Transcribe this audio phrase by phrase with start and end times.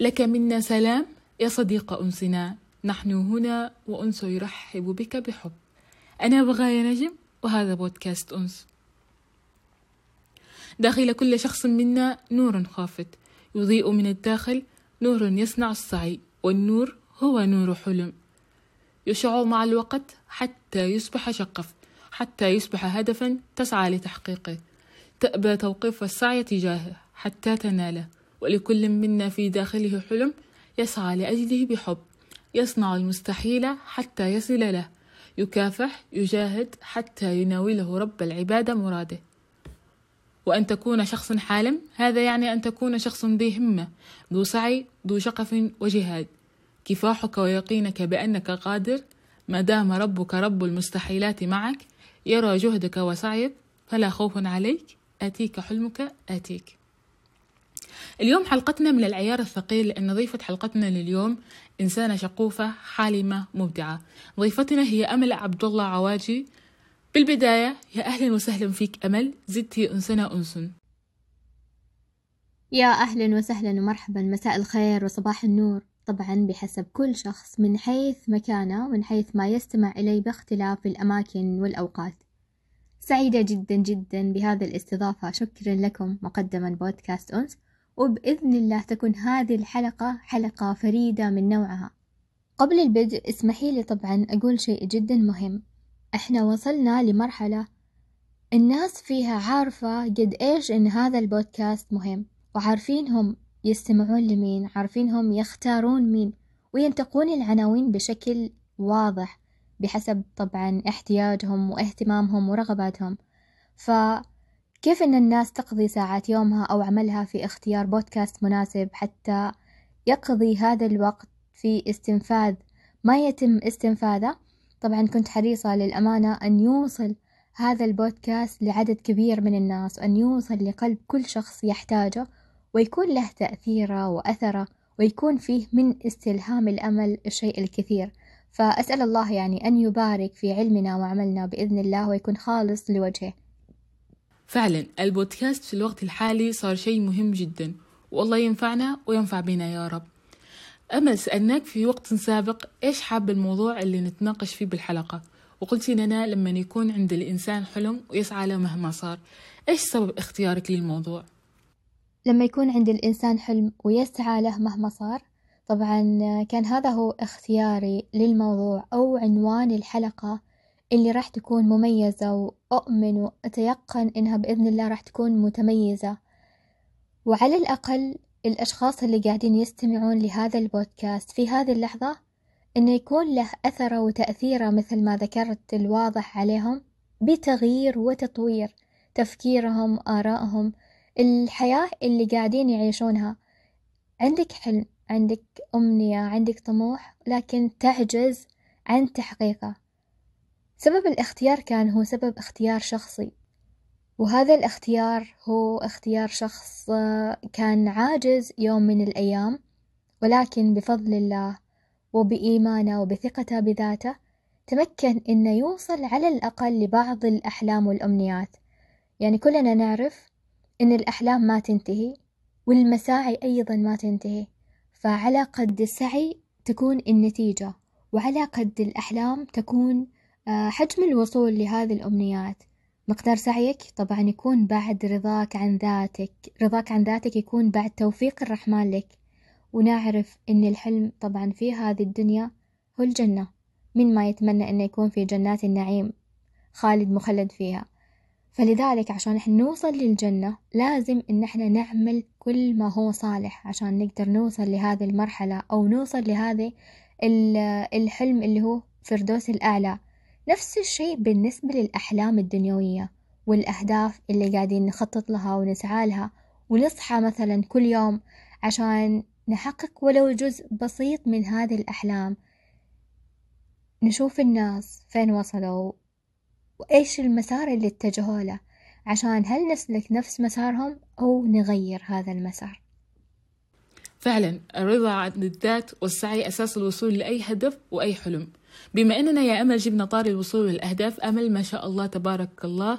[0.00, 1.06] لك منا سلام
[1.40, 2.56] يا صديق أنسنا.
[2.84, 5.52] نحن هنا وأنس يرحب بك بحب.
[6.22, 7.12] أنا بغاية نجم
[7.42, 8.66] وهذا بودكاست أنس.
[10.78, 13.06] داخل كل شخص منا نور خافت.
[13.54, 14.62] يضيء من الداخل
[15.02, 18.12] نور يصنع السعي والنور هو نور حلم.
[19.06, 21.74] يشع مع الوقت حتى يصبح شقف
[22.12, 24.58] حتى يصبح هدفا تسعى لتحقيقه.
[25.20, 28.19] تأبى توقيف السعي تجاهه حتى تناله.
[28.40, 30.34] ولكل منا في داخله حلم
[30.78, 31.98] يسعى لأجله بحب
[32.54, 34.88] يصنع المستحيل حتى يصل له
[35.38, 39.18] يكافح يجاهد حتى يناوله رب العباد مراده.
[40.46, 43.88] وأن تكون شخص حالم هذا يعني أن تكون شخص ذي همة
[44.32, 46.26] ذو سعي ذو شقف وجهاد.
[46.84, 49.00] كفاحك ويقينك بأنك قادر
[49.48, 51.78] ما دام ربك رب المستحيلات معك
[52.26, 53.52] يرى جهدك وسعيك
[53.86, 56.79] فلا خوف عليك آتيك حلمك آتيك.
[58.20, 61.38] اليوم حلقتنا من العيار الثقيل لأن ضيفة حلقتنا لليوم
[61.80, 64.00] إنسانة شقوفة حالمة مبدعة.
[64.40, 66.46] ضيفتنا هي أمل عبد الله عواجي.
[67.14, 69.34] بالبداية يا أهلا وسهلا فيك أمل.
[69.46, 70.58] زدتي أنسنا أنس.
[72.72, 74.22] يا أهلا وسهلا ومرحبا.
[74.22, 75.82] مساء الخير وصباح النور.
[76.06, 82.14] طبعا بحسب كل شخص من حيث مكانه ومن حيث ما يستمع إليه باختلاف الأماكن والأوقات.
[83.00, 85.30] سعيدة جدا جدا بهذه الاستضافة.
[85.30, 87.56] شكرا لكم مقدما بودكاست أنس.
[88.00, 91.90] وبإذن الله تكون هذه الحلقة حلقة فريدة من نوعها.
[92.58, 95.62] قبل البدء اسمحي لي طبعا أقول شيء جدا مهم.
[96.14, 97.66] إحنا وصلنا لمرحلة
[98.52, 102.26] الناس فيها عارفة قد إيش إن هذا البودكاست مهم.
[102.54, 106.32] وعارفين هم يستمعون لمين عارفين هم يختارون مين
[106.72, 109.40] وينتقون العناوين بشكل واضح
[109.80, 113.18] بحسب طبعا احتياجهم واهتمامهم ورغباتهم.
[114.80, 119.52] فكيف إن الناس تقضي ساعات يومها أو عملها في اختيار بودكاست مناسب حتى
[120.06, 122.54] يقضي هذا الوقت في استنفاذ؟
[123.04, 124.36] ما يتم استنفاذه؟
[124.80, 127.14] طبعا كنت حريصة للأمانة أن يوصل
[127.56, 132.26] هذا البودكاست لعدد كبير من الناس وأن يوصل لقلب كل شخص يحتاجه
[132.74, 134.66] ويكون له تأثيره وأثره
[134.98, 138.12] ويكون فيه من استلهام الأمل الشيء الكثير.
[138.50, 143.32] فأسأل الله يعني أن يبارك في علمنا وعملنا بإذن الله ويكون خالص لوجهه.
[144.50, 147.74] فعلا البودكاست في الوقت الحالي صار شيء مهم جدا
[148.10, 150.02] والله ينفعنا وينفع بنا يا رب.
[150.94, 155.22] أما سألناك في وقت سابق إيش حاب الموضوع اللي نتناقش فيه بالحلقة؟
[155.60, 159.18] وقلتي لنا لما يكون عند الإنسان حلم ويسعى له مهما صار
[159.68, 161.24] إيش سبب اختيارك للموضوع؟
[162.26, 165.22] لما يكون عند الإنسان حلم ويسعى له مهما صار
[165.68, 166.02] طبعا
[166.48, 170.40] كان هذا هو اختياري للموضوع أو عنوان الحلقة.
[170.92, 176.16] اللي راح تكون مميزة وأؤمن وأتيقن إنها بإذن الله راح تكون متميزة.
[177.26, 182.16] وعلى الأقل الأشخاص اللي قاعدين يستمعون لهذا البودكاست في هذه اللحظة
[182.76, 186.82] إنه يكون له أثره وتأثيره مثل ما ذكرت الواضح عليهم
[187.20, 188.74] بتغيير وتطوير
[189.14, 190.72] تفكيرهم آرائهم
[191.18, 193.36] الحياة اللي قاعدين يعيشونها.
[194.20, 195.42] عندك حلم عندك
[195.74, 198.46] أمنية عندك طموح لكن تعجز
[198.86, 199.79] عن تحقيقه.
[200.82, 203.32] سبب الاختيار كان هو سبب اختيار شخصي.
[204.18, 209.58] وهذا الاختيار هو اختيار شخص آه، كان عاجز يوم من الأيام
[210.22, 211.58] ولكن بفضل الله
[212.12, 214.14] وبإيمانه وبثقته بذاته
[214.66, 218.56] تمكن إنه يوصل على الأقل لبعض الأحلام والأمنيات.
[219.20, 220.30] يعني كلنا نعرف
[220.80, 222.16] إن الأحلام ما تنتهي
[222.66, 224.46] والمساعي أيضا ما تنتهي.
[224.92, 227.74] فعلى قد السعي تكون النتيجة
[228.12, 230.06] وعلى قد الأحلام تكون
[230.48, 232.62] حجم الوصول لهذه الأمنيات.
[233.08, 238.90] مقدار سعيك طبعا يكون بعد رضاك عن ذاتك رضاك عن ذاتك يكون بعد توفيق الرحمن
[238.90, 239.06] لك.
[239.72, 242.50] ونعرف إن الحلم طبعا في هذه الدنيا
[243.00, 243.48] هو الجنة
[243.94, 246.12] من ما يتمنى إنه يكون في جنات النعيم
[246.72, 247.86] خالد مخلد فيها.
[248.52, 254.28] فلذلك عشان إحنا نوصل للجنة لازم إن إحنا نعمل كل ما هو صالح عشان نقدر
[254.28, 256.72] نوصل لهذه المرحلة أو نوصل لهذه
[257.94, 259.98] الحلم اللي هو فردوس الأعلى.
[260.48, 263.10] نفس الشيء بالنسبة للأحلام الدنيوية
[263.46, 266.30] والأهداف اللي قاعدين نخطط لها ونسعى لها.
[266.68, 268.20] ونصحى مثلا كل يوم
[268.62, 272.36] عشان نحقق ولو جزء بسيط من هذه الأحلام.
[274.02, 275.92] نشوف الناس فين وصلوا
[276.78, 278.60] وإيش المسار اللي اتجهوا له.
[279.06, 282.79] عشان هل نسلك نفس مسارهم أو نغير هذا المسار.
[284.20, 288.48] فعلا الرضا عن الذات والسعي أساس الوصول لأي هدف وأي حلم
[288.94, 292.98] بما أننا يا أمل جبنا طار الوصول للأهداف أمل ما شاء الله تبارك الله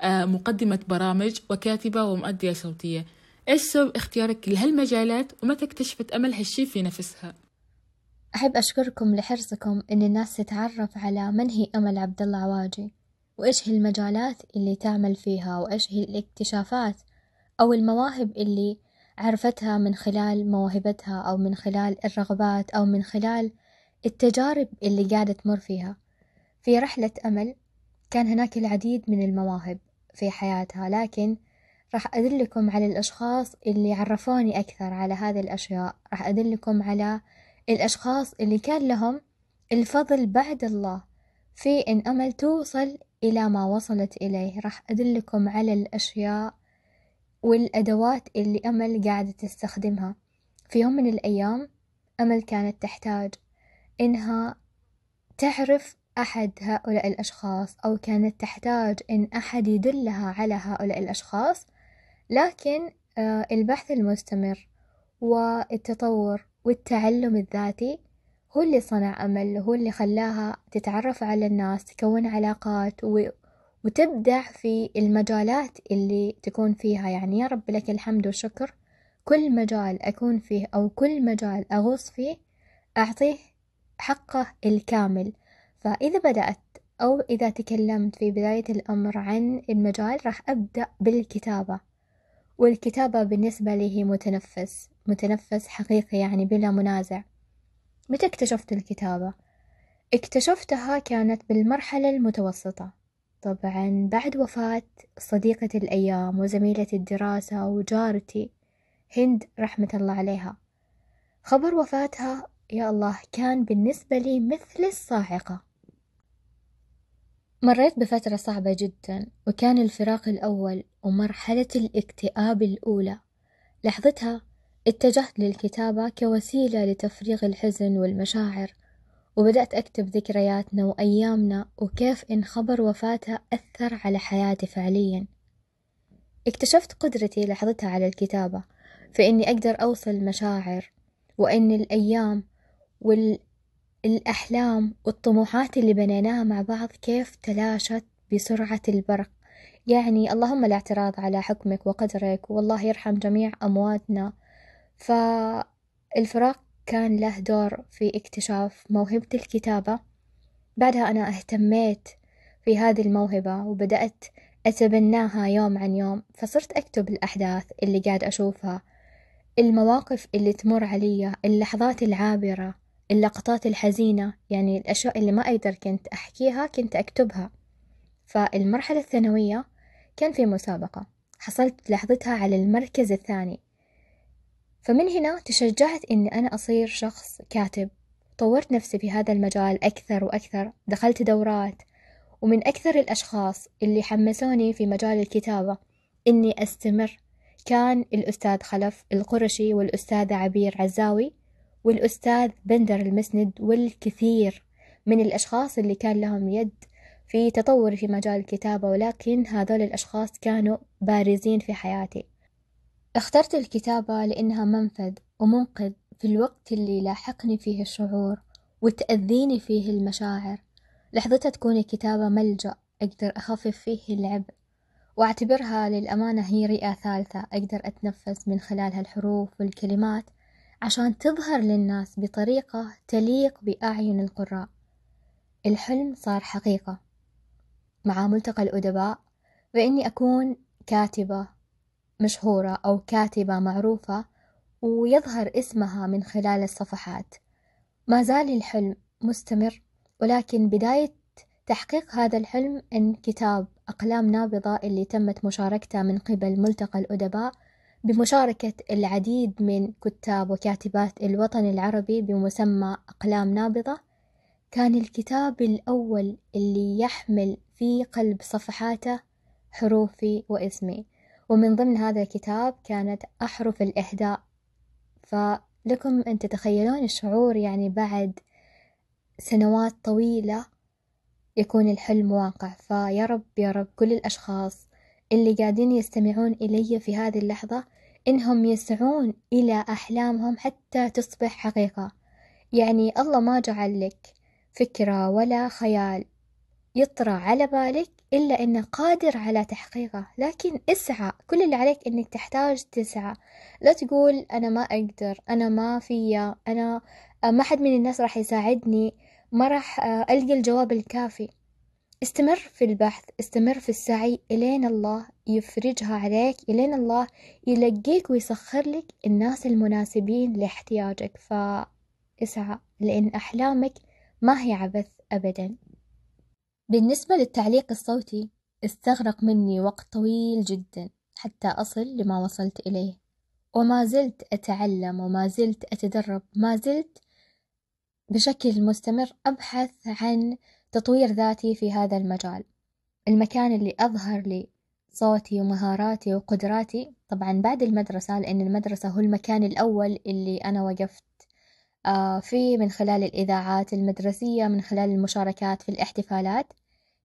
[0.00, 3.06] آه، مقدمة برامج وكاتبة ومؤدية صوتية
[3.48, 7.34] إيش سبب اختيارك لهالمجالات ومتى اكتشفت أمل هالشي في نفسها؟
[8.34, 12.92] أحب أشكركم لحرصكم إن الناس تتعرف على من هي أمل عبد الله عواجي
[13.38, 16.96] وإيش هي المجالات اللي تعمل فيها وإيش هي الاكتشافات
[17.60, 18.78] أو المواهب اللي
[19.20, 23.52] عرفتها من خلال موهبتها أو من خلال الرغبات أو من خلال
[24.06, 25.96] التجارب اللي قاعدة تمر فيها.
[26.62, 27.54] في رحلة أمل
[28.10, 29.78] كان هناك العديد من المواهب
[30.14, 31.36] في حياتها لكن
[31.94, 35.96] راح أدلكم على الأشخاص اللي عرفوني أكثر على هذه الأشياء.
[36.12, 37.20] راح أدلكم على
[37.68, 39.20] الأشخاص اللي كان لهم
[39.72, 41.02] الفضل بعد الله
[41.54, 44.60] في إن أمل توصل إلى ما وصلت إليه.
[44.60, 46.59] راح أدلكم على الأشياء
[47.42, 50.14] والأدوات اللي أمل قاعدة تستخدمها
[50.68, 51.68] في يوم من الأيام
[52.20, 53.34] أمل كانت تحتاج
[54.00, 54.56] إنها
[55.38, 61.66] تعرف أحد هؤلاء الأشخاص أو كانت تحتاج إن أحد يدلها على هؤلاء الأشخاص
[62.30, 64.68] لكن آه، البحث المستمر
[65.20, 67.98] والتطور والتعلم الذاتي
[68.56, 73.04] هو اللي صنع أمل هو اللي خلاها تتعرف على الناس تكون علاقات.
[73.84, 78.74] وتبدع في المجالات اللي تكون فيها يعني يا رب لك الحمد والشكر.
[79.24, 82.36] كل مجال أكون فيه أو كل مجال أغوص فيه
[82.98, 83.36] أعطيه
[83.98, 85.32] حقه الكامل.
[85.80, 86.58] فإذا بدأت
[87.00, 91.80] أو إذا تكلمت في بداية الأمر عن المجال راح أبدأ بالكتابة.
[92.58, 94.88] والكتابة بالنسبة لي هي متنفس.
[95.06, 97.22] متنفس حقيقي يعني بلا منازع.
[98.08, 99.32] متى اكتشفت الكتابة؟
[100.14, 102.99] اكتشفتها كانت بالمرحلة المتوسطة.
[103.42, 104.82] طبعا بعد وفاة
[105.18, 108.50] صديقة الأيام وزميلة الدراسة وجارتي
[109.16, 110.56] هند رحمة الله عليها
[111.42, 115.62] خبر وفاتها يا الله كان بالنسبة لي مثل الصاعقة.
[117.62, 123.20] مريت بفترة صعبة جدا وكان الفراق الأول ومرحلة الاكتئاب الأولى.
[123.84, 124.42] لحظتها
[124.86, 128.74] اتجهت للكتابة كوسيلة لتفريغ الحزن والمشاعر.
[129.36, 135.26] وبدأت أكتب ذكرياتنا وأيامنا وكيف إن خبر وفاتها أثر على حياتي فعليا.
[136.46, 138.62] اكتشفت قدرتي لحظتها على الكتابة
[139.14, 140.92] فإني أقدر أوصل مشاعر
[141.38, 142.44] وإن الأيام
[143.00, 149.30] والأحلام والطموحات اللي بنيناها مع بعض كيف تلاشت بسرعة البرق.
[149.86, 154.32] يعني اللهم لا اعتراض على حكمك وقدرك والله يرحم جميع أمواتنا.
[154.96, 159.98] فالفراق كان له دور في اكتشاف موهبة الكتابة.
[160.76, 162.08] بعدها أنا اهتميت
[162.64, 164.24] في هذه الموهبة وبدأت
[164.66, 168.82] أتبناها يوم عن يوم فصرت أكتب الأحداث اللي قاعد أشوفها
[169.58, 172.74] المواقف اللي تمر علي اللحظات العابرة
[173.10, 177.50] اللقطات الحزينة يعني الأشياء اللي ما أقدر كنت أحكيها كنت أكتبها.
[178.26, 179.64] فالمرحلة الثانوية
[180.16, 181.06] كان في مسابقة
[181.38, 183.60] حصلت لحظتها على المركز الثاني.
[184.82, 187.88] فمن هنا تشجعت إني أنا أصير شخص كاتب.
[188.38, 190.72] طورت نفسي في هذا المجال أكثر وأكثر.
[190.88, 191.82] دخلت دورات.
[192.42, 195.76] ومن أكثر الأشخاص اللي حمسوني في مجال الكتابة
[196.28, 197.16] إني أستمر.
[197.64, 201.32] كان الأستاذ خلف القرشي والأستاذة عبير عزاوي
[201.84, 204.62] والأستاذ بندر المسند والكثير
[205.06, 206.70] من الأشخاص اللي كان لهم يد
[207.28, 212.24] في تطوري في مجال الكتابة ولكن هذول الأشخاص كانوا بارزين في حياتي.
[213.16, 218.42] اخترت الكتابة لأنها منفذ ومنقذ في الوقت اللي يلاحقني فيه الشعور
[218.82, 220.62] وتأذيني فيه المشاعر.
[221.12, 224.54] لحظتها تكون الكتابة ملجأ أقدر أخفف فيه العبء
[225.16, 230.24] وأعتبرها للأمانة هي رئة ثالثة أقدر أتنفس من خلالها الحروف والكلمات
[230.82, 234.68] عشان تظهر للناس بطريقة تليق بأعين القراء.
[235.66, 237.00] الحلم صار حقيقة.
[238.04, 239.18] مع ملتقى الأدباء
[239.74, 241.59] فإني أكون كاتبة
[242.20, 244.24] مشهورة أو كاتبة معروفة
[244.82, 247.34] ويظهر اسمها من خلال الصفحات.
[248.08, 249.82] ما زال الحلم مستمر
[250.20, 251.12] ولكن بداية
[251.66, 257.52] تحقيق هذا الحلم إن كتاب أقلام نابضة اللي تمت مشاركته من قبل ملتقى الأدباء
[258.04, 263.98] بمشاركة العديد من كتاب وكاتبات الوطن العربي بمسمى أقلام نابضة
[264.70, 269.20] كان الكتاب الأول اللي يحمل في قلب صفحاته
[269.70, 271.06] حروفي واسمي.
[271.50, 274.40] ومن ضمن هذا الكتاب كانت أحرف الإهداء.
[275.22, 278.38] فلكم أن تتخيلون الشعور يعني بعد
[279.38, 280.66] سنوات طويلة
[281.56, 282.68] يكون الحلم واقع.
[282.68, 284.88] فيا رب يا رب كل الأشخاص
[285.32, 287.84] اللي قاعدين يستمعون إلي في هذه اللحظة
[288.28, 292.12] إنهم يسعون إلى أحلامهم حتى تصبح حقيقة.
[292.72, 294.34] يعني الله ما جعل لك
[294.72, 296.24] فكرة ولا خيال
[296.94, 300.26] يطرى على بالك إلا إنه قادر على تحقيقه.
[300.38, 301.32] لكن اسعى.
[301.46, 303.34] كل اللي عليك إنك تحتاج تسعى.
[303.80, 307.00] لا تقول أنا ما أقدر أنا ما فيا أنا
[307.44, 309.14] ما حد من الناس راح يساعدني
[309.52, 311.48] ما راح ألقى الجواب الكافي.
[312.22, 317.26] استمر في البحث استمر في السعي إلين الله يفرجها عليك إلين الله
[317.66, 321.36] يلقيك ويسخر لك الناس المناسبين لاحتياجك.
[321.36, 323.92] فاسعى لأن أحلامك
[324.42, 325.76] ما هي عبث أبدا.
[326.90, 328.50] بالنسبة للتعليق الصوتي
[328.84, 333.18] استغرق مني وقت طويل جدا حتى أصل لما وصلت إليه.
[333.74, 337.18] وما زلت أتعلم وما زلت أتدرب ما زلت
[338.28, 340.56] بشكل مستمر أبحث عن
[340.92, 342.64] تطوير ذاتي في هذا المجال.
[343.28, 344.68] المكان اللي أظهر لي
[345.12, 351.24] صوتي ومهاراتي وقدراتي طبعا بعد المدرسة لأن المدرسة هو المكان الأول اللي أنا وقفت
[352.06, 356.72] آه، فيه من خلال الإذاعات المدرسية من خلال المشاركات في الاحتفالات.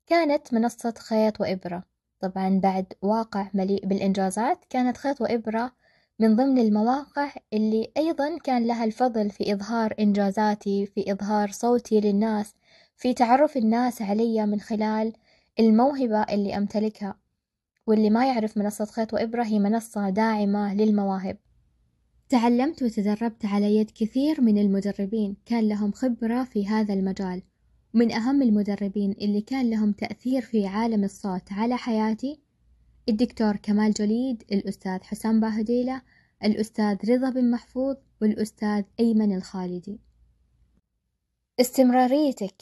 [0.07, 1.83] كانت منصة خيط وإبرة.
[2.19, 5.71] طبعا بعد واقع مليء بالإنجازات كانت خيط وإبرة
[6.19, 12.55] من ضمن المواقع اللي أيضا كان لها الفضل في إظهار إنجازاتي في إظهار صوتي للناس
[12.97, 15.13] في تعرف الناس علي من خلال
[15.59, 17.15] الموهبة اللي أمتلكها.
[17.87, 21.37] واللي ما يعرف منصة خيط وإبرة هي منصة داعمة للمواهب.
[22.29, 25.37] تعلمت وتدربت على يد كثير من المدربين.
[25.45, 27.41] كان لهم خبرة في هذا المجال.
[27.95, 32.39] ومن أهم المدربين اللي كان لهم تأثير في عالم الصوت على حياتي
[33.09, 36.01] الدكتور كمال جليد الأستاذ حسام باهديلة
[36.43, 39.99] الأستاذ رضا بن محفوظ والأستاذ أيمن الخالدي.
[41.59, 42.61] استمراريتك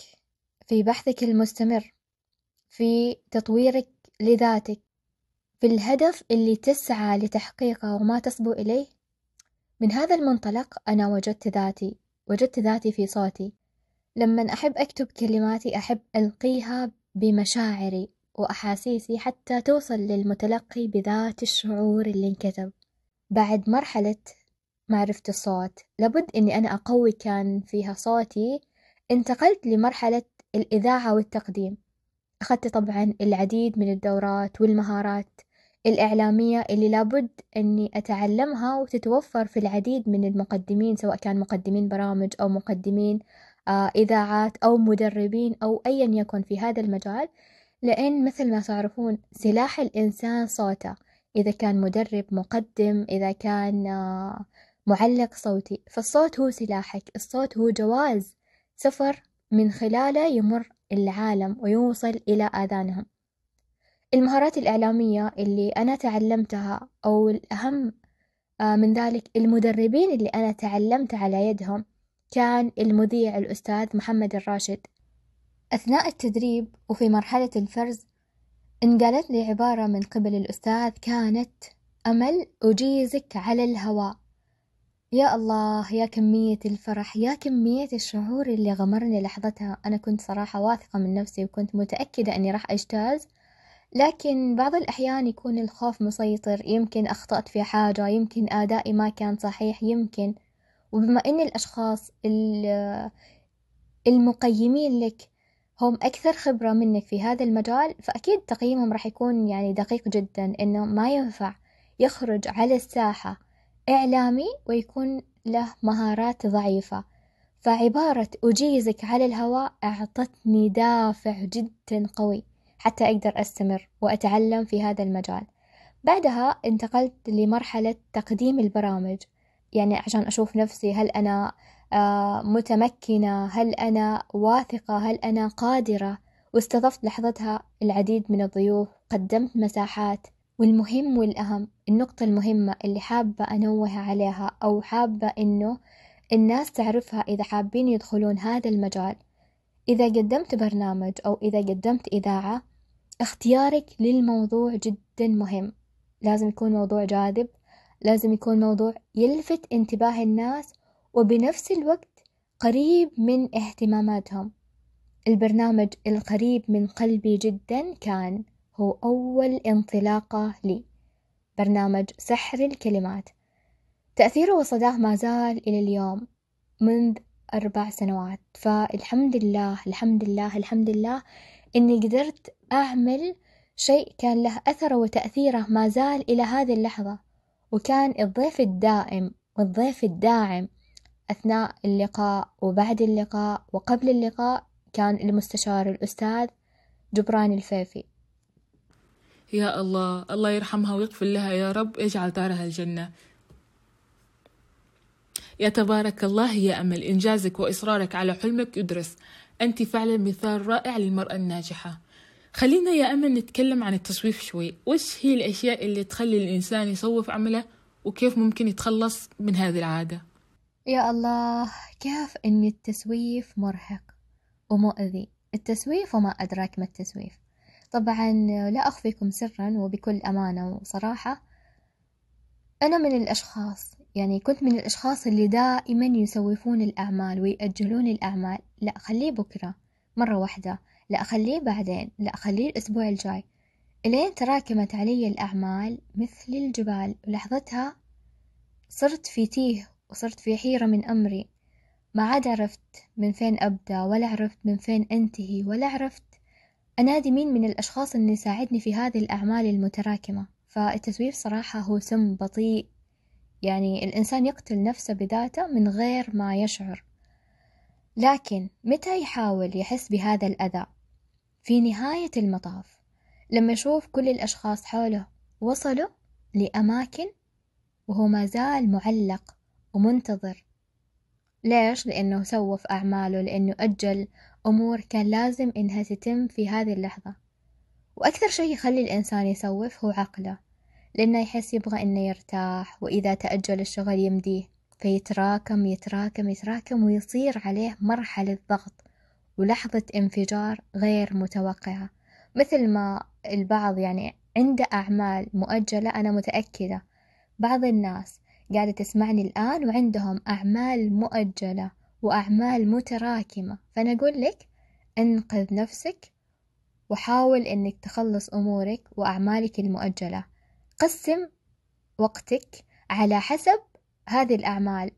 [0.67, 1.93] في بحثك المستمر
[2.69, 3.87] في تطويرك
[4.21, 4.81] لذاتك
[5.61, 8.87] في الهدف اللي تسعى لتحقيقه وما تصبو إليه
[9.79, 11.97] من هذا المنطلق أنا وجدت ذاتي
[12.27, 13.62] وجدت ذاتي في صوتي.
[14.15, 22.71] لما أحب أكتب كلماتي أحب ألقيها بمشاعري وأحاسيسي حتى توصل للمتلقي بذات الشعور اللي انكتب.
[23.29, 24.15] بعد مرحلة
[24.89, 28.59] معرفة الصوت لابد أني أنا أقوي كان فيها صوتي.
[29.11, 30.23] انتقلت لمرحلة
[30.55, 31.77] الإذاعة والتقديم.
[32.41, 35.41] أخذت طبعا العديد من الدورات والمهارات
[35.85, 42.49] الإعلامية اللي لابد أني أتعلمها وتتوفر في العديد من المقدمين سواء كان مقدمين برامج أو
[42.49, 43.19] مقدمين
[43.69, 47.29] إذاعات أو مدربين أو أيا يكن في هذا المجال
[47.81, 50.95] لأن مثل ما تعرفون سلاح الإنسان صوته.
[51.35, 54.45] إذا كان مدرب مقدم إذا كان آه،
[54.87, 58.37] معلق صوتي فالصوت هو سلاحك الصوت هو جواز
[58.75, 63.05] سفر من خلاله يمر العالم ويوصل إلى آذانهم.
[64.13, 67.93] المهارات الإعلامية اللي أنا تعلمتها أو الأهم
[68.61, 71.85] آه، من ذلك المدربين اللي أنا تعلمت على يدهم
[72.33, 74.79] كان المذيع الأستاذ محمد الراشد.
[75.73, 78.05] أثناء التدريب وفي مرحلة الفرز
[78.83, 81.63] انقالت لي عبارة من قبل الأستاذ كانت
[82.07, 84.15] أمل أجيزك على الهواء.
[85.11, 89.77] يا الله يا كمية الفرح يا كمية الشعور اللي غمرني لحظتها.
[89.85, 93.27] أنا كنت صراحة واثقة من نفسي وكنت متأكدة أني راح أجتاز
[93.95, 96.61] لكن بعض الأحيان يكون الخوف مسيطر.
[96.65, 100.33] يمكن أخطأت في حاجة يمكن أدائي ما كان صحيح يمكن
[100.93, 102.11] وبما أن الأشخاص
[104.07, 105.29] المقيمين لك
[105.81, 110.85] هم أكثر خبرة منك في هذا المجال فأكيد تقييمهم راح يكون يعني دقيق جدا إنه
[110.85, 111.55] ما ينفع
[111.99, 113.37] يخرج على الساحة
[113.89, 117.03] إعلامي ويكون له مهارات ضعيفة.
[117.59, 122.43] فعبارة أجيزك على الهواء أعطتني دافع جدا قوي
[122.77, 125.43] حتى أقدر أستمر وأتعلم في هذا المجال.
[126.03, 129.17] بعدها انتقلت لمرحلة تقديم البرامج.
[129.73, 131.51] يعني عشان أشوف نفسي هل أنا
[131.93, 136.17] آه، متمكنة؟ هل أنا واثقة؟ هل أنا قادرة؟
[136.53, 140.27] واستضفت لحظتها العديد من الضيوف قدمت مساحات.
[140.59, 145.77] والمهم والأهم النقطة المهمة اللي حابة أنوه عليها أو حابة إنه
[146.33, 149.15] الناس تعرفها إذا حابين يدخلون هذا المجال.
[149.89, 152.61] إذا قدمت برنامج أو إذا قدمت إذاعة
[153.21, 155.73] اختيارك للموضوع جدا مهم.
[156.21, 157.47] لازم يكون موضوع جاذب
[158.03, 160.73] لازم يكون موضوع يلفت انتباه الناس
[161.13, 162.23] وبنفس الوقت
[162.59, 164.51] قريب من اهتماماتهم.
[165.27, 168.43] البرنامج القريب من قلبي جدا كان
[168.75, 170.85] هو أول انطلاقة لي.
[171.57, 173.29] برنامج سحر الكلمات.
[174.15, 176.27] تأثيره وصداه ما زال إلى اليوم.
[176.81, 177.17] منذ
[177.53, 178.39] أربع سنوات.
[178.53, 181.23] فالحمد لله الحمد لله الحمد لله
[181.75, 183.35] إني قدرت أعمل
[183.75, 187.32] شيء كان له أثره وتأثيره ما زال إلى هذه اللحظة.
[187.73, 190.67] وكان الضيف الدائم والضيف الداعم
[191.31, 194.63] أثناء اللقاء وبعد اللقاء وقبل اللقاء
[194.93, 196.47] كان المستشار الأستاذ
[197.13, 198.03] جبران الفيفي.
[199.53, 203.11] يا الله الله يرحمها ويغفر لها يا رب يجعل دارها الجنة.
[205.59, 209.17] يا تبارك الله يا أمل إنجازك وإصرارك على حلمك يدرس.
[209.61, 212.02] أنت فعلا مثال رائع للمرأة الناجحة.
[212.53, 214.75] خلينا يا أمل نتكلم عن التسويف شوي.
[214.85, 217.65] وش هي الأشياء اللي تخلي الإنسان يصوف عمله؟
[218.03, 220.21] وكيف ممكن يتخلص من هذه العادة؟
[220.87, 224.01] يا الله كيف إن التسويف مرهق
[224.69, 227.33] ومؤذي؟ التسويف وما أدراك ما التسويف
[227.91, 228.31] طبعا
[228.71, 231.43] لا أخفيكم سرا وبكل أمانة وصراحة
[232.83, 238.59] أنا من الأشخاص يعني كنت من الأشخاص اللي دائما يسوفون الأعمال ويأجلون الأعمال.
[238.81, 239.75] لا خليه بكرة
[240.17, 240.79] مرة واحدة.
[241.09, 243.43] لا خليه بعدين لا خليه الأسبوع الجاي.
[244.05, 247.95] إلين تراكمت علي الأعمال مثل الجبال ولحظتها
[248.89, 251.47] صرت في تيه وصرت في حيرة من أمري.
[252.15, 252.79] ما عاد عرفت
[253.17, 256.23] من فين أبدأ ولا عرفت من فين أنتهي ولا عرفت
[256.99, 260.47] أنادي مين من الأشخاص اللي يساعدني في هذه الأعمال المتراكمة.
[260.67, 262.87] فالتسويف صراحة هو سم بطيء.
[263.61, 267.03] يعني الإنسان يقتل نفسه بذاته من غير ما يشعر.
[268.17, 270.85] لكن متى يحاول يحس بهذا الأذى؟
[271.63, 272.97] في نهاية المطاف
[273.49, 275.27] لما يشوف كل الأشخاص حوله
[275.61, 276.09] وصلوا
[276.53, 277.25] لأماكن
[278.07, 279.55] وهو ما زال معلق
[279.93, 280.65] ومنتظر.
[281.63, 284.27] ليش؟ لأنه سوف أعماله لأنه أجل
[284.65, 287.35] أمور كان لازم إنها تتم في هذه اللحظة.
[288.15, 290.57] وأكثر شيء يخلي الإنسان يسوف هو عقله
[291.15, 294.63] لأنه يحس يبغى إنه يرتاح وإذا تأجل الشغل يمديه
[294.99, 299.12] فيتراكم يتراكم يتراكم ويصير عليه مرحلة ضغط.
[299.57, 302.09] ولحظة انفجار غير متوقعة
[302.55, 307.03] مثل ما البعض يعني عنده أعمال مؤجلة أنا متأكدة.
[307.59, 308.39] بعض الناس
[308.73, 311.91] قاعدة تسمعني الآن وعندهم أعمال مؤجلة
[312.21, 314.67] وأعمال متراكمة فأنا أقول لك
[315.17, 316.33] انقذ نفسك
[317.09, 320.45] وحاول إنك تخلص أمورك وأعمالك المؤجلة.
[320.99, 321.47] قسم
[322.17, 323.79] وقتك على حسب
[324.29, 325.11] هذه الأعمال.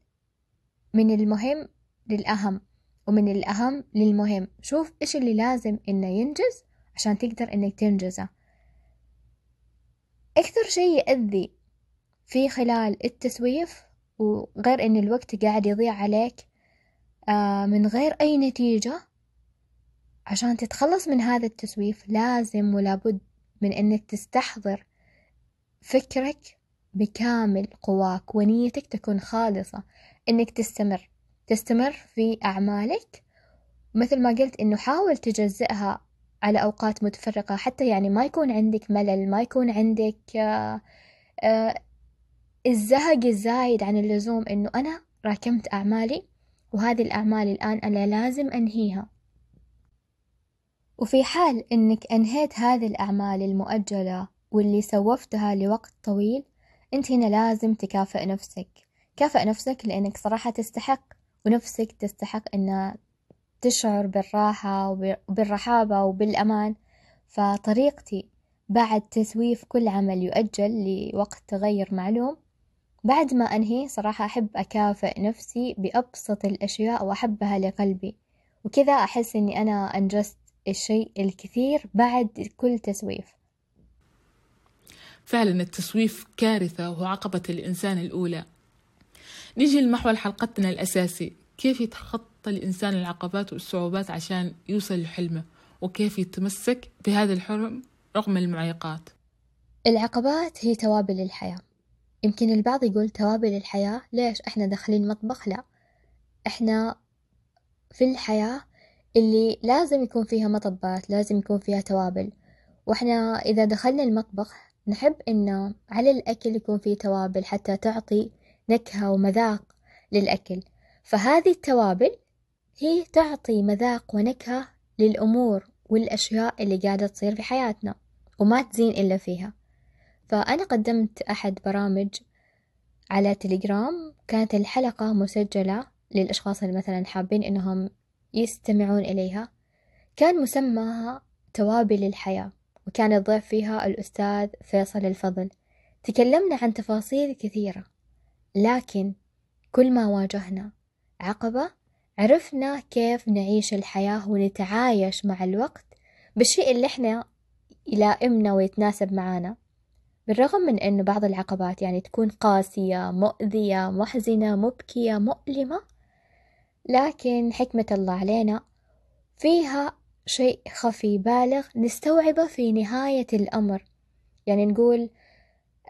[0.93, 1.67] من المهم
[2.07, 2.61] للأهم.
[3.07, 6.63] ومن الأهم للمهم شوف إيش اللي لازم إنه ينجز
[6.95, 8.29] عشان تقدر إنك تنجزه.
[10.37, 11.51] أكثر شيء يأذي
[12.25, 13.83] في خلال التسويف
[14.19, 16.35] وغير إن الوقت قاعد يضيع عليك
[17.29, 19.01] آه، من غير أي نتيجة
[20.27, 23.19] عشان تتخلص من هذا التسويف لازم ولابد
[23.61, 24.85] من إنك تستحضر
[25.81, 26.57] فكرك
[26.93, 29.83] بكامل قواك ونيتك تكون خالصة
[30.29, 31.09] إنك تستمر.
[31.47, 33.23] تستمر في أعمالك.
[33.93, 36.01] مثل ما قلت إنه حاول تجزئها
[36.43, 40.81] على أوقات متفرقة حتى يعني ما يكون عندك ملل ما يكون عندك آه،
[41.43, 41.75] آه،
[42.67, 46.27] الزهق الزايد عن اللزوم إنه أنا راكمت أعمالي
[46.73, 49.09] وهذه الأعمال الآن أنا لازم أنهيها.
[50.97, 56.43] وفي حال إنك أنهيت هذه الأعمال المؤجلة واللي سوفتها لوقت طويل
[56.93, 58.67] أنت هنا لازم تكافئ نفسك.
[59.17, 61.14] كافئ نفسك لأنك صراحة تستحق
[61.45, 62.95] ونفسك تستحق أن
[63.61, 66.75] تشعر بالراحة وبالرحابة وبالأمان.
[67.27, 68.29] فطريقتي
[68.69, 72.37] بعد تسويف كل عمل يؤجل لوقت غير معلوم.
[73.03, 78.15] بعد ما أنهي صراحة أحب أكافئ نفسي بأبسط الأشياء وأحبها لقلبي.
[78.63, 83.25] وكذا أحس إني أنا أنجزت الشيء الكثير بعد كل تسويف.
[85.25, 88.45] فعلا التسويف كارثة وهو عقبة الإنسان الأولى.
[89.57, 91.33] نيجي لمحور حلقتنا الأساسي.
[91.57, 95.43] كيف يتخطى الإنسان العقبات والصعوبات عشان يوصل لحلمه؟
[95.81, 97.81] وكيف يتمسك بهذا الحلم
[98.15, 99.09] رغم المعيقات؟
[99.87, 101.59] العقبات هي توابل الحياة.
[102.23, 105.63] يمكن البعض يقول توابل الحياة ليش إحنا داخلين مطبخ؟ لا.
[106.47, 106.95] إحنا
[107.91, 108.61] في الحياة
[109.17, 112.31] اللي لازم يكون فيها مطبات لازم يكون فيها توابل.
[112.85, 114.53] وإحنا إذا دخلنا المطبخ
[114.87, 118.31] نحب إنه على الأكل يكون فيه توابل حتى تعطي
[118.69, 119.63] نكهة ومذاق
[120.11, 120.61] للأكل.
[121.03, 122.11] فهذه التوابل
[122.79, 124.67] هي تعطي مذاق ونكهة
[124.99, 127.95] للأمور والأشياء اللي قاعدة تصير في حياتنا
[128.39, 129.53] وما تزين إلا فيها.
[130.29, 132.09] فأنا قدمت أحد برامج
[133.09, 137.89] على تليجرام كانت الحلقة مسجلة للأشخاص اللي مثلا حابين إنهم
[138.33, 139.51] يستمعون إليها.
[140.15, 141.21] كان مسماها
[141.53, 142.51] توابل الحياة
[142.87, 145.49] وكان الضيف فيها الأستاذ فيصل الفضل.
[146.03, 147.94] تكلمنا عن تفاصيل كثيرة.
[148.55, 149.13] لكن
[149.71, 150.71] كل ما واجهنا
[151.19, 151.71] عقبة
[152.19, 155.85] عرفنا كيف نعيش الحياة ونتعايش مع الوقت
[156.35, 157.23] بالشيء اللي إحنا
[157.87, 159.55] يلائمنا ويتناسب معانا.
[160.27, 165.81] بالرغم من أن بعض العقبات يعني تكون قاسية مؤذية محزنة مبكية مؤلمة
[166.89, 168.61] لكن حكمة الله علينا
[169.37, 169.93] فيها
[170.25, 173.85] شيء خفي بالغ نستوعبه في نهاية الأمر.
[174.45, 175.09] يعني نقول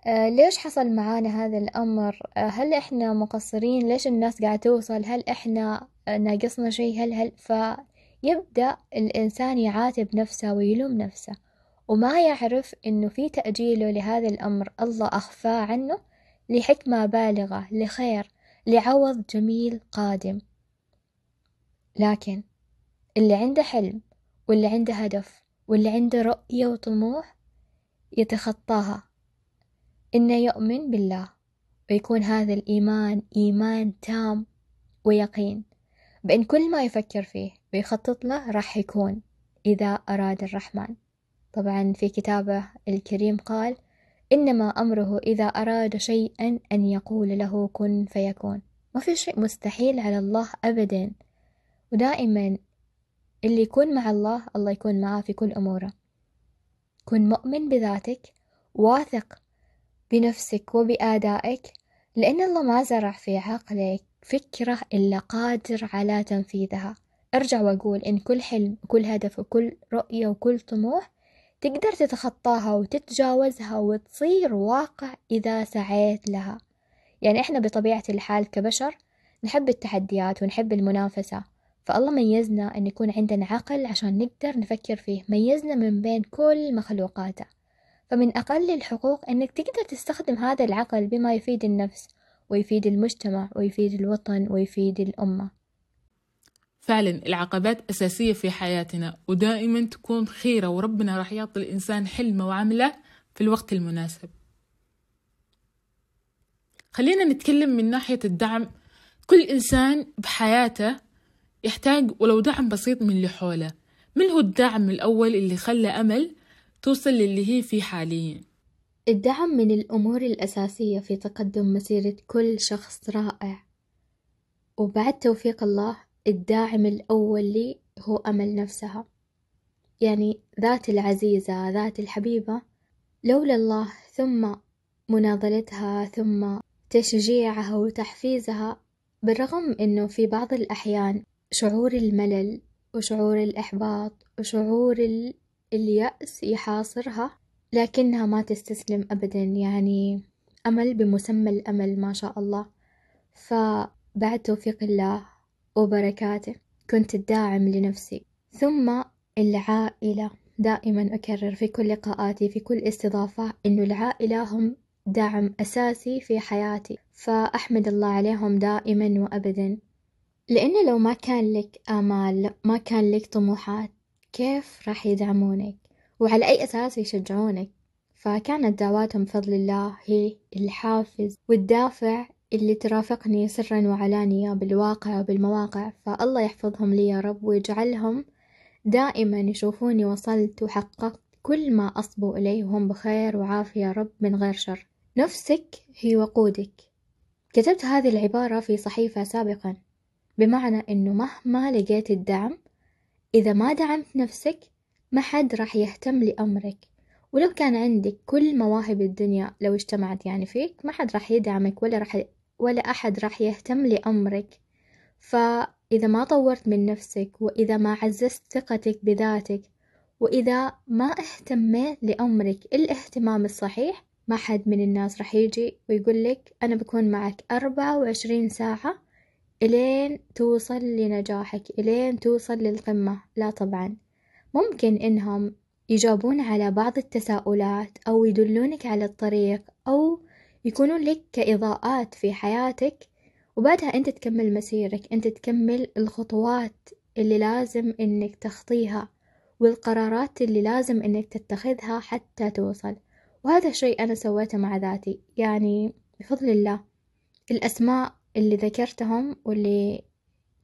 [0.08, 5.88] ليش حصل معانا هذا الأمر؟ آه هل إحنا مقصرين؟ ليش الناس قاعدة توصل؟ هل إحنا
[6.08, 11.34] ناقصنا شيء؟ هل هل؟ فيبدأ الإنسان يعاتب نفسه ويلوم نفسه
[11.88, 14.70] وما يعرف إنه في تأجيله لهذا الأمر.
[14.82, 16.00] الله أخفاه عنه
[16.50, 18.28] لحكمة بالغة لخير
[18.68, 20.42] لعوض جميل قادم.
[22.00, 22.44] لكن
[23.18, 24.02] اللي عنده حلم
[24.48, 27.36] واللي عنده هدف واللي عنده رؤية وطموح
[28.18, 29.04] يتخطاها.
[30.16, 31.30] إنه يؤمن بالله
[31.92, 34.46] ويكون هذا الإيمان إيمان تام
[35.04, 35.64] ويقين.
[36.24, 39.22] بأن كل ما يفكر فيه ويخطط له راح يكون
[39.66, 40.96] إذا أراد الرحمن.
[41.54, 43.78] طبعا في كتابه الكريم قال
[44.32, 48.62] إنما أمره إذا أراد شيئا أن يقول له كن فيكون.
[48.96, 51.12] ما في شيء مستحيل على الله أبدا.
[51.92, 52.58] ودائما
[53.44, 55.94] اللي يكون مع الله الله يكون معاه في كل أموره.
[57.06, 58.34] كن مؤمن بذاتك
[58.74, 59.45] واثق
[60.12, 61.62] بنفسك وبآدائك
[62.16, 66.96] لأن الله ما زرع في عقلك فكرة إلا قادر على تنفيذها.
[67.36, 71.12] أرجع وأقول إن كل حلم وكل هدف وكل رؤية وكل طموح
[71.62, 76.58] تقدر تتخطاها وتتجاوزها وتصير واقع إذا سعيت لها.
[77.22, 78.98] يعني إحنا بطبيعة الحال كبشر
[79.44, 81.44] نحب التحديات ونحب المنافسة
[81.86, 87.55] فالله ميزنا أن يكون عندنا عقل عشان نقدر نفكر فيه ميزنا من بين كل مخلوقاته.
[88.12, 92.08] فمن أقل الحقوق أنك تقدر تستخدم هذا العقل بما يفيد النفس
[92.50, 95.50] ويفيد المجتمع ويفيد الوطن ويفيد الأمة.
[96.80, 102.94] فعلا العقبات أساسية في حياتنا ودائما تكون خيرة وربنا راح يعطي الإنسان حلمه وعمله
[103.36, 104.30] في الوقت المناسب.
[106.92, 108.72] خلينا نتكلم من ناحية الدعم.
[109.28, 110.96] كل إنسان بحياته
[111.64, 113.72] يحتاج ولو دعم بسيط من اللي حوله.
[114.16, 116.36] من هو الدعم الأول اللي خلى أمل؟
[116.86, 118.42] توصل للي هي فيه حاليا.
[119.08, 123.64] الدعم من الأمور الأساسية في تقدم مسيرة كل شخص رائع.
[124.78, 129.06] وبعد توفيق الله الداعم الأول لي هو أمل نفسها.
[130.02, 132.62] يعني ذات العزيزة ذات الحبيبة.
[133.24, 134.54] لولا الله ثم
[135.10, 138.80] مناضلتها ثم تشجيعها وتحفيزها
[139.24, 142.62] بالرغم أنه في بعض الأحيان شعور الملل
[142.96, 144.96] وشعور الإحباط وشعور
[145.76, 147.32] اليأس يحاصرها
[147.74, 150.24] لكنها ما تستسلم أبدا يعني
[150.68, 152.66] أمل بمسمى الأمل ما شاء الله.
[153.34, 155.26] فبعد توفيق الله
[155.76, 156.56] وبركاته
[156.90, 158.26] كنت الداعم لنفسي.
[158.52, 159.02] ثم
[159.38, 166.40] العائلة دائما أكرر في كل لقاءاتي في كل استضافة إنه العائلة هم دعم أساسي في
[166.40, 166.98] حياتي.
[167.14, 169.78] فأحمد الله عليهم دائما وأبدا.
[170.50, 173.92] لأنه لو ما كان لك آمال ما كان لك طموحات
[174.36, 175.76] كيف راح يدعمونك
[176.20, 177.70] وعلى أي أساس يشجعونك.
[178.14, 185.92] فكانت دعواتهم بفضل الله هي الحافز والدافع اللي ترافقني سرا وعلانية بالواقع وبالمواقع.
[186.06, 188.26] فالله يحفظهم لي يا رب ويجعلهم
[188.86, 194.54] دائما يشوفوني وصلت وحققت كل ما أصبوا إليه وهم بخير وعافية يا رب من غير
[194.54, 194.88] شر.
[195.18, 196.82] نفسك هي وقودك.
[197.54, 199.76] كتبت هذه العبارة في صحيفة سابقا
[200.38, 202.58] بمعنى إنه مهما لقيت الدعم
[203.36, 204.60] إذا ما دعمت نفسك
[205.12, 206.78] ما حد راح يهتم لأمرك.
[207.34, 211.98] ولو كان عندك كل مواهب الدنيا لو اجتمعت يعني فيك ما حد راح يدعمك ولا
[211.98, 212.24] راح
[212.60, 214.60] ولا أحد راح يهتم لأمرك.
[215.20, 219.62] فإذا ما طورت من نفسك وإذا ما عززت ثقتك بذاتك
[220.20, 226.76] وإذا ما اهتميت لأمرك الاهتمام الصحيح ما حد من الناس راح يجي ويقول لك أنا
[226.76, 229.05] بكون معك أربعة وعشرين ساعة
[229.64, 233.22] إلين توصل لنجاحك إلين توصل للقمة.
[233.36, 233.98] لا طبعا.
[234.54, 235.56] ممكن إنهم
[235.90, 240.20] يجاوبون على بعض التساؤلات أو يدلونك على الطريق أو
[240.66, 243.08] يكونون لك كإضاءات في حياتك
[243.56, 245.14] وبعدها أنت تكمل مسيرك.
[245.14, 249.10] أنت تكمل الخطوات اللي لازم إنك تخطيها
[249.60, 252.96] والقرارات اللي لازم إنك تتخذها حتى توصل.
[253.44, 255.20] وهذا الشيء أنا سويته مع ذاتي.
[255.38, 256.80] يعني بفضل الله.
[257.52, 260.02] الأسماء اللي ذكرتهم واللي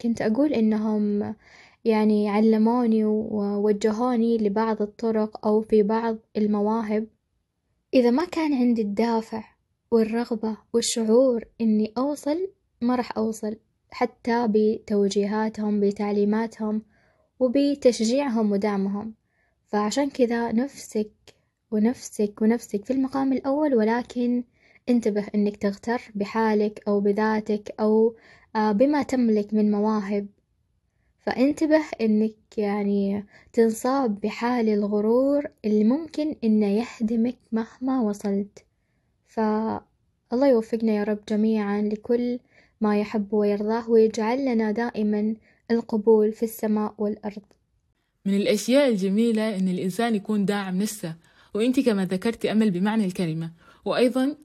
[0.02, 1.36] كنت أقول إنهم
[1.86, 7.08] يعني علموني ووجهوني لبعض الطرق أو في بعض المواهب.
[7.94, 9.44] إذا ما كان عندي الدافع
[9.92, 12.48] والرغبة والشعور إني أوصل
[12.82, 13.56] ما راح أوصل.
[13.92, 16.82] حتى بتوجيهاتهم بتعليماتهم
[17.40, 19.14] وبتشجيعهم ودعمهم.
[19.68, 21.12] فعشان كذا نفسك
[21.72, 24.44] ونفسك ونفسك في المقام الأول ولكن
[24.90, 28.16] انتبه إنك تغتر بحالك أو بذاتك أو
[28.56, 30.28] آه، بما تملك من مواهب.
[31.20, 38.66] فانتبه إنك يعني تنصاب بحال الغرور اللي ممكن إنه يهدمك مهما وصلت.
[39.26, 42.40] فالله يوفقنا يا رب جميعا لكل
[42.82, 45.36] ما يحب ويرضاه ويجعل لنا دائما
[45.72, 47.42] القبول في السماء والأرض.
[48.26, 51.16] من الأشياء الجميلة إن الإنسان يكون داعم نفسه
[51.56, 53.52] وإنت كما ذكرتي أمل بمعنى الكلمة.
[53.86, 54.36] وأيضا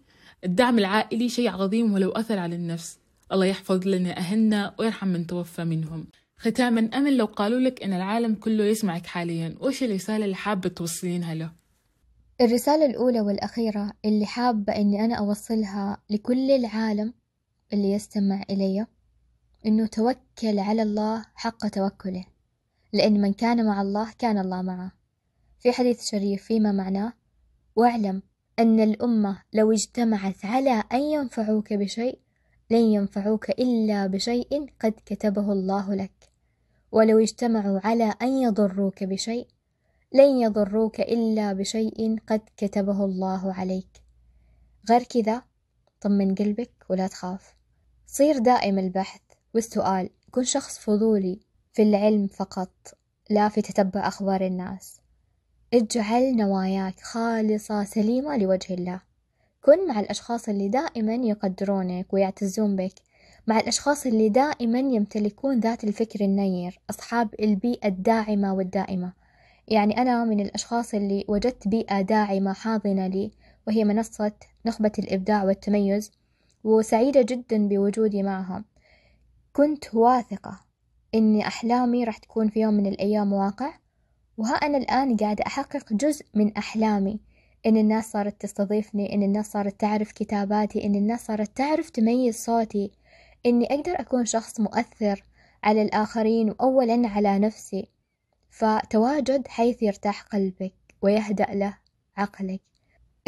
[0.47, 2.99] الدعم العائلي شيء عظيم ولو أثر على النفس.
[3.33, 6.07] الله يحفظ لنا أهلنا ويرحم من توفى منهم.
[6.39, 9.57] ختاما أمل لو قالوا لك إن العالم كله يسمعك حاليا.
[9.61, 11.53] وش الرسالة اللي حابة توصلينها له؟
[12.41, 17.15] الرسالة الأولى والأخيرة اللي حابة إني أنا أوصلها لكل العالم
[17.73, 18.87] اللي يستمع إلي
[19.67, 22.25] إنه توكل على الله حق توكله.
[22.93, 24.93] لأن من كان مع الله كان الله معه.
[25.59, 27.13] في حديث شريف فيما معناه
[27.77, 28.23] واعلم
[28.59, 32.19] أن الأمة لو اجتمعت على أن ينفعوك بشيء
[32.71, 36.31] لن ينفعوك إلا بشيء قد كتبه الله لك.
[36.93, 39.47] ولو اجتمعوا على أن يضروك بشيء
[40.13, 44.03] لن يضروك إلا بشيء قد كتبه الله عليك.
[44.91, 45.43] غير كذا
[46.01, 47.55] طمن قلبك ولا تخاف.
[48.07, 49.21] صير دائم البحث
[49.55, 51.41] والسؤال كن شخص فضولي
[51.73, 52.73] في العلم فقط
[53.31, 55.01] لا في تتبع أخبار الناس.
[55.75, 59.01] اجعل نواياك خالصة سليمة لوجه الله.
[59.63, 62.93] كن مع الأشخاص اللي دائما يقدرونك ويعتزون بك.
[63.47, 69.13] مع الأشخاص اللي دائما يمتلكون ذات الفكر النير أصحاب البيئة الداعمة والدائمة.
[69.69, 73.31] يعني أنا من الأشخاص اللي وجدت بيئة داعمة حاضنة لي
[73.67, 74.33] وهي منصة
[74.67, 76.13] نخبة الإبداع والتميز
[76.65, 78.65] وسعيدة جدا بوجودي معهم.
[79.53, 80.61] كنت واثقة
[81.15, 83.73] إن أحلامي راح تكون في يوم من الأيام واقع
[84.39, 87.21] وها أنا الآن قاعدة أحقق جزء من أحلامي.
[87.67, 92.91] إن الناس صارت تستضيفني إن الناس صارت تعرف كتاباتي إن الناس صارت تعرف تميز صوتي.
[93.47, 95.25] إني أقدر أكون شخص مؤثر
[95.65, 97.89] على الآخرين وأولا على نفسي.
[98.51, 101.79] فتواجد حيث يرتاح قلبك ويهدأ له
[102.17, 102.61] عقلك.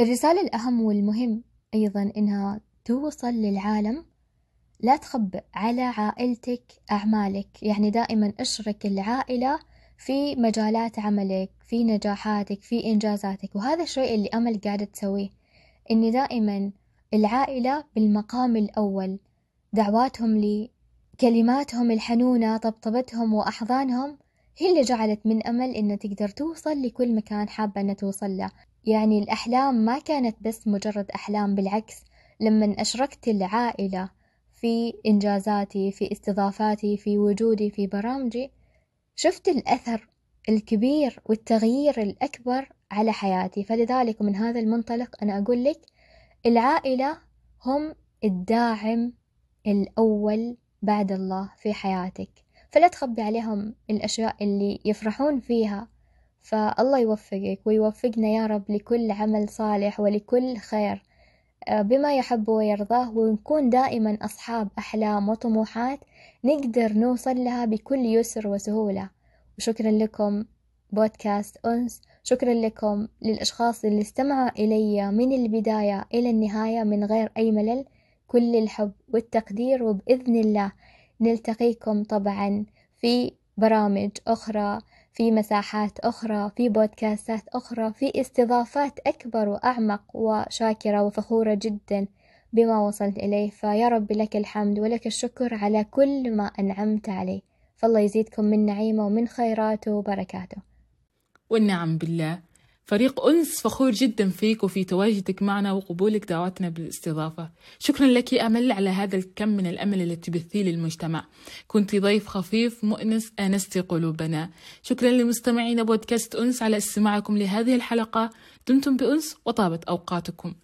[0.01, 1.43] الرسالة الأهم والمهم
[1.75, 4.05] أيضا إنها توصل للعالم.
[4.81, 7.63] لا تخبئ على عائلتك أعمالك.
[7.63, 9.59] يعني دائما أشرك العائلة
[9.99, 15.29] في مجالات عملك في نجاحاتك في إنجازاتك وهذا الشيء اللي أمل قاعدة تسويه.
[15.91, 16.71] إني دائما
[17.15, 19.19] العائلة بالمقام الأول
[19.73, 20.71] دعواتهم لي
[21.21, 24.19] كلماتهم الحنونة طبطبتهم وأحضانهم
[24.59, 28.51] هي اللي جعلت من أمل إنها تقدر توصل لكل مكان حابة إنها توصل له.
[28.85, 32.05] يعني الأحلام ما كانت بس مجرد أحلام بالعكس
[32.41, 34.11] لما أشركت العائلة
[34.53, 38.51] في إنجازاتي في استضافاتي في وجودي في برامجي
[39.21, 40.09] شفت الأثر
[40.49, 45.81] الكبير والتغيير الأكبر على حياتي فلذلك من هذا المنطلق أنا أقول لك
[46.47, 47.19] العائلة
[47.65, 49.13] هم الداعم
[49.67, 52.29] الأول بعد الله في حياتك.
[52.71, 55.89] فلا تخبي عليهم الأشياء اللي يفرحون فيها
[56.41, 61.03] فالله يوفقك ويوفقنا يا رب لكل عمل صالح ولكل خير
[61.69, 66.01] آه، بما يحب ويرضاه ونكون دائما أصحاب أحلام وطموحات
[66.45, 69.11] نقدر نوصل لها بكل يسر وسهولة.
[69.59, 70.45] وشكرا لكم
[70.93, 72.03] بودكاست أنس.
[72.23, 77.85] شكرا لكم للأشخاص اللي استمعوا إلي من البداية إلى النهاية من غير أي ملل.
[78.27, 80.73] كل الحب والتقدير وبإذن الله
[81.21, 84.79] نلتقيكم طبعا في برامج أخرى
[85.13, 92.07] في مساحات أخرى في بودكاستات أخرى في استضافات أكبر وأعمق وشاكرة وفخورة جدا.
[92.53, 97.41] بما وصلت إليه فيا رب لك الحمد ولك الشكر على كل ما أنعمت عليه.
[97.77, 100.57] فالله يزيدكم من نعيمه ومن خيراته وبركاته.
[101.51, 102.49] والنعم بالله.
[102.85, 107.51] فريق أنس فخور جدا فيك وفي تواجدك معنا وقبولك دعوتنا بالاستضافة.
[107.79, 111.25] شكرا لك أمل على هذا الكم من الأمل التي تبثيه للمجتمع.
[111.67, 114.51] كنت ضيف خفيف مؤنس آنست قلوبنا.
[114.83, 118.31] شكرا لمستمعين بودكاست أنس على استماعكم لهذه الحلقة.
[118.69, 120.55] دمتم بأنس وطابت أوقاتكم.